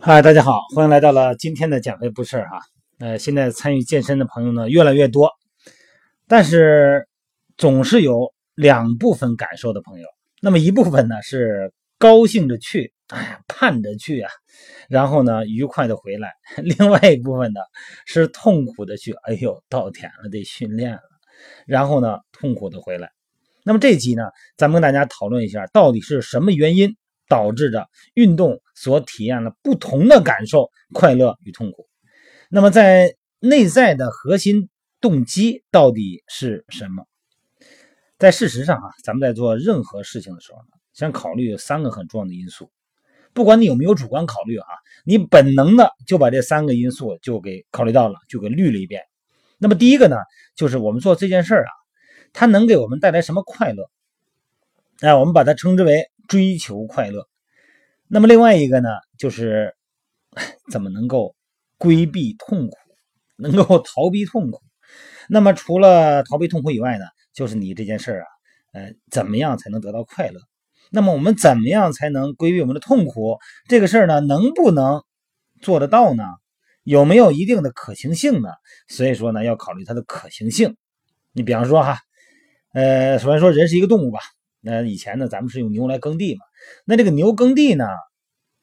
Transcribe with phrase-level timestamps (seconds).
[0.00, 2.60] 嗨，大家好，欢迎来到了今天的减肥不事儿哈。
[3.00, 5.32] 呃，现在参与健身的朋友呢越来越多，
[6.28, 7.08] 但是
[7.56, 10.06] 总是有两部分感受的朋友。
[10.40, 14.30] 那么一部分呢是高兴着去，哎呀盼着去啊，
[14.88, 16.28] 然后呢愉快的回来；
[16.62, 17.60] 另外一部分呢
[18.06, 21.00] 是痛苦的去，哎呦到点了得训练了，
[21.66, 23.10] 然后呢痛苦的回来。
[23.64, 26.96] 那么这集呢，咱们跟大家讨论一下，到底是什么原因？
[27.28, 31.86] 导致着运动所体验了不同的感受，快乐与痛苦。
[32.50, 37.04] 那么，在内在的核心动机到底是什么？
[38.18, 42.70] 在事实上啊，咱们在做任何事情的时候呢，先考虑三个很重要的因素。
[43.34, 44.66] 不管你有没有主观考虑啊，
[45.04, 49.02] 你本能的就把这三个因素就给考虑到了，就给捋了一遍。
[49.58, 50.16] 那么第一个呢，
[50.56, 51.70] 就是我们做这件事儿啊，
[52.32, 53.90] 它能给我们带来什么快乐？
[55.00, 56.10] 哎，我们把它称之为。
[56.28, 57.26] 追求快乐，
[58.06, 59.74] 那么另外一个呢，就是
[60.70, 61.34] 怎么能够
[61.78, 62.76] 规避痛苦，
[63.36, 64.60] 能够逃避痛苦。
[65.28, 68.26] 那么除了逃避痛苦以外呢，就是你这件事儿啊，
[68.74, 70.40] 呃，怎么样才能得到快乐？
[70.90, 73.38] 那么我们怎么样才能规避我们的痛苦？
[73.68, 75.02] 这个事儿呢，能不能
[75.60, 76.24] 做得到呢？
[76.84, 78.48] 有没有一定的可行性呢？
[78.88, 80.76] 所以说呢，要考虑它的可行性。
[81.32, 81.98] 你比方说哈，
[82.72, 84.20] 呃，首先说人是一个动物吧。
[84.68, 86.40] 那以前呢，咱们是用牛来耕地嘛。
[86.84, 87.86] 那这个牛耕地呢，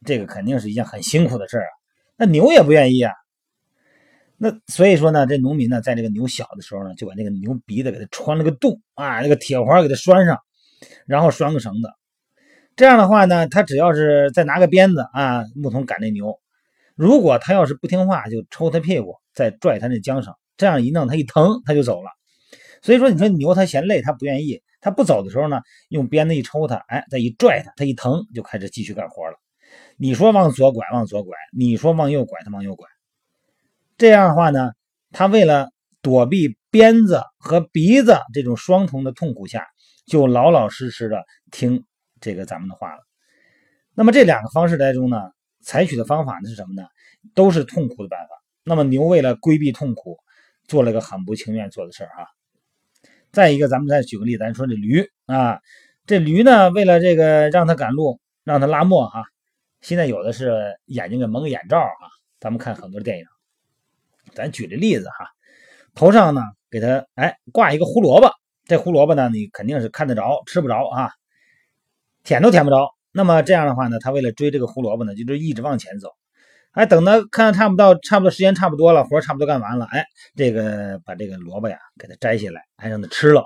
[0.05, 1.73] 这个肯定是一件很辛苦的事儿啊。
[2.17, 3.11] 那牛也不愿意啊。
[4.37, 10.37] 那所以说呢，这农民呢，在这个牛小的时候呢，就把那个牛鼻子给它穿了个洞啊，那个铁环给它拴上，
[11.07, 11.89] 然后拴个绳子。
[12.75, 16.39] 这样的话呢，他只要是再拿个鞭子啊，牧童赶那牛，
[16.95, 20.33] 如果他要是不听话，就抽他屁股，再拽他那缰绳。
[20.57, 22.09] 这样一弄，他一疼，他就走了。
[22.81, 24.61] 所以说，你说牛它嫌累，它不愿意。
[24.85, 29.35] 他不走的时候呢，用鞭子一抽他，哎，再一拽他，他一疼就开始继续干活了。
[29.97, 32.87] 你说往左拐，往左拐；你说往右拐，他往右拐。
[33.97, 34.73] 这样的话呢，
[35.11, 35.71] 他为了
[36.03, 39.65] 躲避鞭子和鼻子这种双重的痛苦下，
[40.05, 41.83] 就老老实实的听
[42.21, 43.01] 这个咱们的话了。
[43.95, 45.31] 那么这两个方式当中呢，
[45.63, 46.87] 采取的方法呢是什么呢？
[47.33, 48.35] 都是痛苦的办法。
[48.63, 50.19] 那么牛为了规避痛苦，
[50.67, 52.27] 做了个很不情愿做的事儿哈。
[53.35, 55.59] 再一个，咱们再举个例子，咱说这驴啊，
[56.07, 59.25] 这驴呢，为了这个让它赶路，让它拉磨哈，
[59.81, 62.07] 现在有的是眼睛给蒙个眼罩啊，
[62.39, 63.25] 咱们看很多电影，
[64.33, 65.27] 咱举这例子哈，
[65.93, 66.41] 头上呢
[66.71, 68.31] 给它哎挂一个胡萝卜，
[68.63, 71.11] 这胡萝卜呢你肯定是看得着，吃不着啊，
[72.23, 76.09] 舔都舔不着，那么这样的话呢，它为了追这个胡萝卜呢，就是一直往前走。
[76.75, 80.05] 哎，等他看差不多，差不多时间差不多了，活差不多干完了，哎，
[80.35, 83.45] 这个把这个萝卜呀给它摘下来，还让它吃了。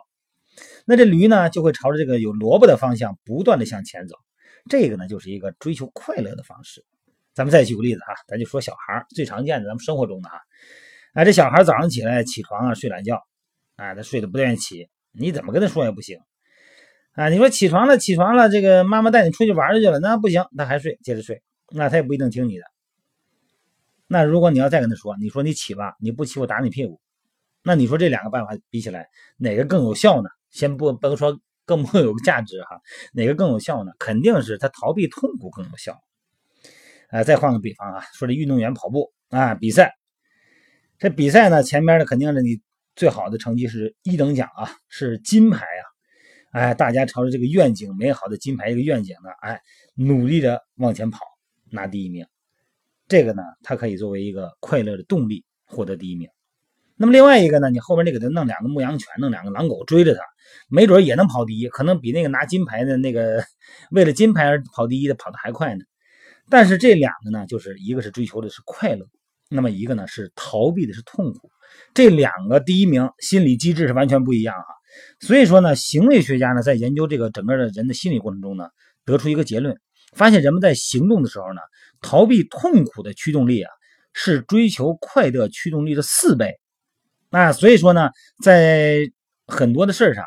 [0.85, 4.15] 那这驴呢就会朝着这个有萝卜的方向不断的向前走。
[4.67, 6.83] 这个呢就是一个追求快乐的方式。
[7.35, 10.41] 咱们再举个例子哈，咱就说小孩最常见的，咱们生活中的哈，
[11.13, 13.21] 哎，这小孩早上起来起床啊睡懒觉，
[13.75, 16.17] 啊，他睡得不愿意起，你怎么跟他说也不行。
[17.13, 22.63] 啊，你说起床了起床了，这个妈妈带你出去玩去了，那不行，他还睡，接着睡，那他也不一定听你的。
[24.11, 26.99] 那如果你要再跟他说，你说你起吧，你不起我打你屁股，
[27.61, 30.29] 那你说这两个办法比起来，哪个更有效呢？
[30.49, 32.81] 先不甭说更不有价值哈，
[33.13, 33.91] 哪个更有效呢？
[33.99, 36.01] 肯定是他逃避痛苦更有效。
[37.09, 39.93] 啊，再换个比方啊，说这运动员跑步啊比赛，
[40.97, 42.59] 这比赛呢前面呢肯定是你
[42.95, 45.83] 最好的成绩是一等奖啊，是金牌啊，
[46.51, 49.61] 哎，大家朝着这个愿景美好的金牌这个愿景呢，哎，
[49.93, 51.19] 努力的往前跑，
[51.69, 52.25] 拿第一名。
[53.09, 56.29] 这个呢，它可以作为一个快乐的动力，获得第一名。
[56.95, 60.21] 那么另外一个呢，你后边那给他弄两个牧羊犬，弄两个狼狗追着他，
[60.69, 63.43] 没准也能跑第一，可能比那个拿金牌的那个
[63.89, 65.83] 为了金牌而跑第一的跑得还快呢。
[66.49, 69.07] 但是这两个呢，就是一个是追求的是快乐，
[69.49, 71.49] 那么一个呢是逃避的是痛苦。
[71.95, 74.69] 这两个第一名心理机制是完全不一样啊。
[75.19, 78.69] 所以说呢，行为学家呢在研究这个整个的人的心理过程中呢，
[79.05, 79.75] 得出一个结论。
[80.13, 81.61] 发现人们在行动的时候呢，
[82.01, 83.71] 逃避痛苦的驱动力啊，
[84.13, 86.59] 是追求快乐驱动力的四倍。
[87.29, 88.09] 那所以说呢，
[88.41, 89.11] 在
[89.47, 90.23] 很多的事上，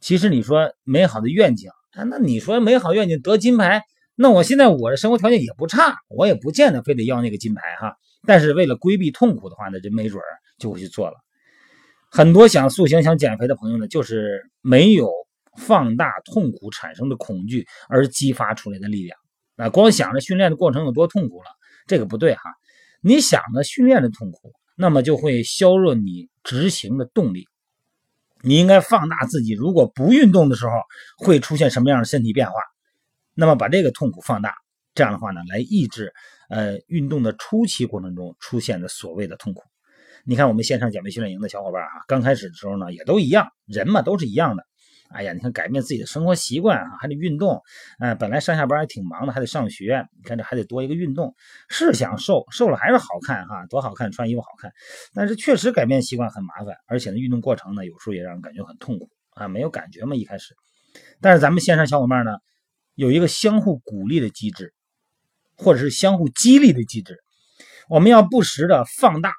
[0.00, 3.82] 其实你说美好的愿景啊，那你说美好愿景得金牌，
[4.14, 7.96] 那我现在我的生活条件也不差，我也不见得非得要那个金牌哈。
[8.26, 10.26] 但是为了规避痛苦的话呢，这没准儿
[10.58, 11.16] 就会去做了。
[12.10, 15.10] 很多想塑形、想减肥的朋友呢，就是没有。
[15.56, 19.16] 放大痛苦产生的恐惧而激发出来的力量，
[19.56, 21.48] 啊，光想着训练的过程有多痛苦了，
[21.86, 22.42] 这个不对哈。
[23.00, 27.46] 你想着训练的痛苦，那么就会削弱你执行的动力。
[28.40, 30.72] 你应该放大自己如果不运动的时候
[31.16, 32.54] 会出现什么样的身体变化，
[33.34, 34.54] 那么把这个痛苦放大，
[34.94, 36.12] 这样的话呢，来抑制
[36.48, 39.62] 呃运动的初期过程中出现的所谓的痛苦。
[40.24, 44.66] 你看我们线上减肥训练营的小伙伴啊，刚开始的时候呢，也都一样，人嘛都是一样的。
[45.10, 47.62] 哎呀，你看改变自己的生活习惯啊，还得运动。
[48.00, 51.34] 呃，本来上下班还挺忙的，还得上学，你看这还得多一个运动。
[51.68, 54.72] 是想瘦，瘦了还是好看哈，多好看，穿衣服好看。
[55.14, 60.54] 但是确实改变习惯很麻烦，而且呢，运动过程呢，有时候也让人感觉很痛苦啊，没有感觉嘛一开始。
[61.20, 62.32] 但是咱们线上小伙伴呢，
[62.94, 64.74] 有一个相互鼓励的机制，
[65.56, 67.18] 或者是相互激励的机制。
[67.88, 69.32] 我们要不时的放大，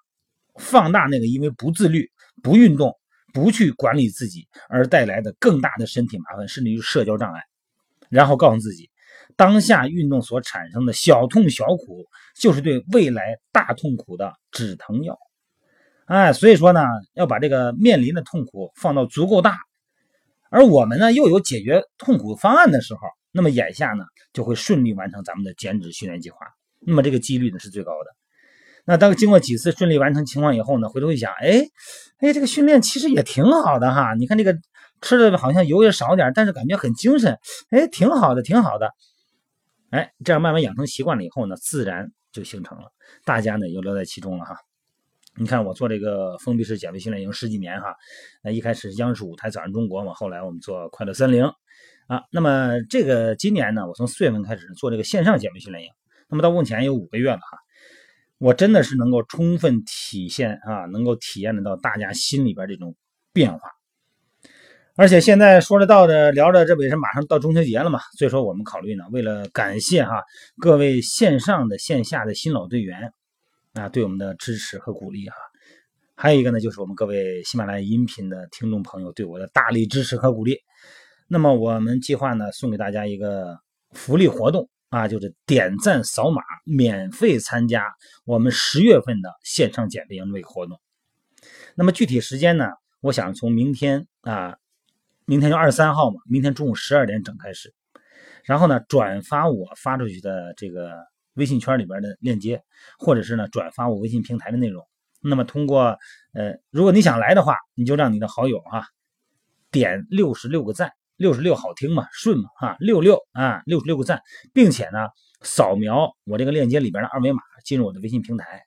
[0.57, 2.95] 放大那个因为不自律、不运动。
[3.35, 7.41] 不去管理自己而带来的更大的身体麻烦，甚至于社交障碍，
[8.07, 8.89] 然后告诉自己，
[9.35, 15.19] 当下运动所产生的小痛小苦，就是对未来大痛苦的止疼药。
[16.05, 16.79] 哎，所以说呢，
[17.13, 19.57] 要把这个面临的痛苦放到足够大，
[20.49, 23.01] 而我们呢又有解决痛苦方案的时候，
[23.33, 26.37] 那么眼下呢就会顺利完成咱们的减脂训练计划，
[26.79, 28.14] 那么这个几率呢是最高的。
[28.85, 31.61] 那当经过几次顺利完成情况以后呢，回头一想，哎，
[32.19, 34.13] 哎，这个训练其实也挺好的哈。
[34.13, 34.55] 你看这个
[35.01, 37.37] 吃的好像油也少点，但是感觉很精神，
[37.71, 38.91] 哎，挺好的，挺好的。
[39.89, 42.91] 哎，这样慢慢养成习惯了以后呢，自然就形成了，
[43.25, 44.57] 大家呢又乐在其中了哈。
[45.37, 47.95] 你看我做这个封闭式减肥训练营十几年哈，
[48.43, 51.43] 那一开始央视舞台早上中国嘛，后来我们做快乐森林
[52.07, 52.21] 啊。
[52.31, 55.89] 那么这个今年呢，我从四月份开始做这个线上减肥训练营，
[56.29, 57.57] 那么到目前有五个月了哈。
[58.37, 62.95] 我真的是能够充分体现啊，能够体验得到大家心里边这种
[63.31, 63.59] 变化。
[64.97, 67.99] 而且现在说着道的聊着，这不也是马上到中秋节了嘛？
[68.17, 70.23] 所以说我们考虑呢，为了感谢哈
[70.57, 73.11] 各位线上的线下的新老队员
[73.73, 75.35] 啊，对我们的支持和鼓励哈。
[76.15, 80.57] 还有一个呢，就是我们各位喜马拉雅音频的听众朋友对我的大力支持和鼓励。
[81.27, 83.57] 那么我们计划呢，送给大家一个
[83.91, 84.69] 福利活动。
[84.95, 87.93] 啊，就是点赞扫码免费参加
[88.23, 90.79] 我们十月份的线上减肥营这个活动。
[91.75, 92.71] 那么具体时间呢？
[93.01, 94.55] 我想从明天啊，
[95.25, 97.73] 明天就二十三号嘛，明天中午十二点整开始。
[98.45, 100.93] 然后呢，转发我发出去的这个
[101.33, 102.63] 微信圈里边的链接，
[102.97, 104.87] 或者是呢转发我微信平台的内容。
[105.19, 105.97] 那么通过
[106.33, 108.87] 呃，如果你想来的话，你就让你的好友哈
[109.71, 110.93] 点六十六个赞。
[111.17, 114.21] 六十六好听嘛，顺嘛，哈，六六啊，六十六个赞，
[114.53, 115.07] 并且呢，
[115.41, 118.63] 扫描我这个链接里边的二维码进入我的微信平台，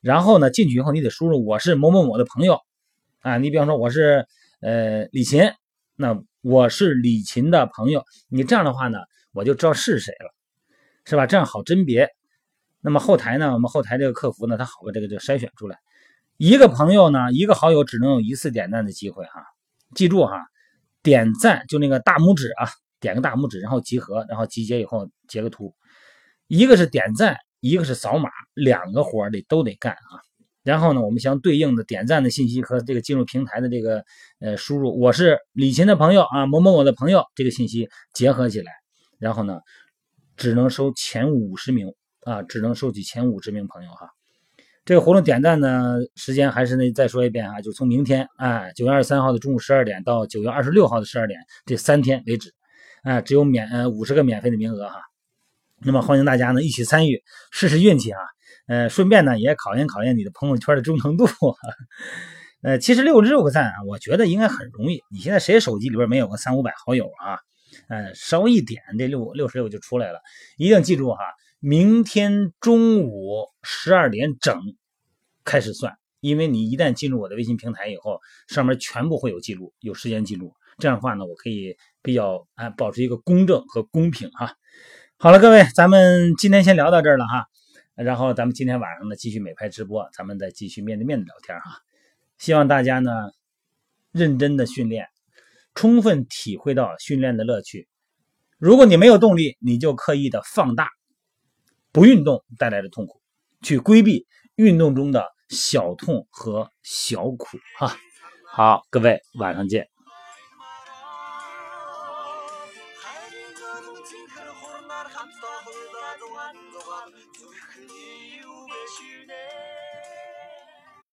[0.00, 2.60] 然后呢，进去以后你得输入我是某某某的朋友
[3.20, 4.26] 啊，你比方说我是
[4.60, 5.50] 呃李琴，
[5.96, 9.00] 那我是李琴的朋友，你这样的话呢，
[9.32, 10.32] 我就知道是谁了，
[11.04, 11.26] 是吧？
[11.26, 12.08] 这样好甄别。
[12.80, 15.78] 那么后台呢，我们后台这个客服呢，他好把这个就筛选出来，
[16.36, 19.42] 一个朋友呢，一个好友只能有一次点赞的机会哈，
[19.96, 20.46] 记住哈。
[21.08, 22.68] 点赞就那个大拇指啊，
[23.00, 25.74] 点个大拇指，然后集合，然后集结以后截个图，
[26.48, 30.20] 一个是点赞，一个是扫码，两个活得都得干啊。
[30.62, 34.04] 然后呢，我们相对应的点赞的信息和这个进入平台的这个
[34.38, 38.70] 呃输入，我是李琴的朋友啊，某某某的朋友，这个信息结合起来，
[39.18, 39.60] 然后呢，
[40.36, 41.94] 只能收前五十名
[42.26, 44.10] 啊，只能收取前五十名朋友哈。
[44.88, 52.54] 这个活动点赞呢，时间还是那再说一遍啊，就从明天啊九月二十三号的中午十二点到九月二十六号的十二点这三天为止，
[53.02, 54.98] 啊，只有免呃五十个免费的名额哈。
[55.82, 58.18] 那么欢迎大家呢一起参与，试试运气啊，
[58.66, 61.26] 呃，顺便呢也考验考验你的朋友圈的忠诚度。
[62.62, 65.02] 呃，其实六十六个赞啊，我觉得应该很容易。
[65.10, 67.36] 你现在谁手机里边没有个三五百好友啊？
[67.90, 70.20] 呃，稍微一点，这六六十六就出来了。
[70.56, 71.18] 一定记住哈。
[71.60, 74.60] 明天中午十二点整
[75.44, 80.54] 开始算，因为你一旦进入我的微信平台以后，上面全部会有记录，有时间记录。
[80.78, 84.54] 这样的话呢，我可以比较啊保持一个公正和公平哈。
[85.16, 87.48] 好了，各位，咱们今天先聊到这儿了哈。
[87.96, 91.80] 然后咱们今天晚上呢继续美拍直播，咱们再继续面对面的聊天哈。
[92.38, 93.10] 希望大家呢
[94.12, 95.08] 认真的训练，
[95.74, 97.88] 充分体会到训练的乐趣。
[98.58, 100.88] 如果你没有动力，你就刻意的放大。
[101.98, 103.20] 不运动带来的痛苦，
[103.60, 107.96] 去规避运动中的小痛和小苦哈。
[108.46, 109.88] 好，各位晚上见。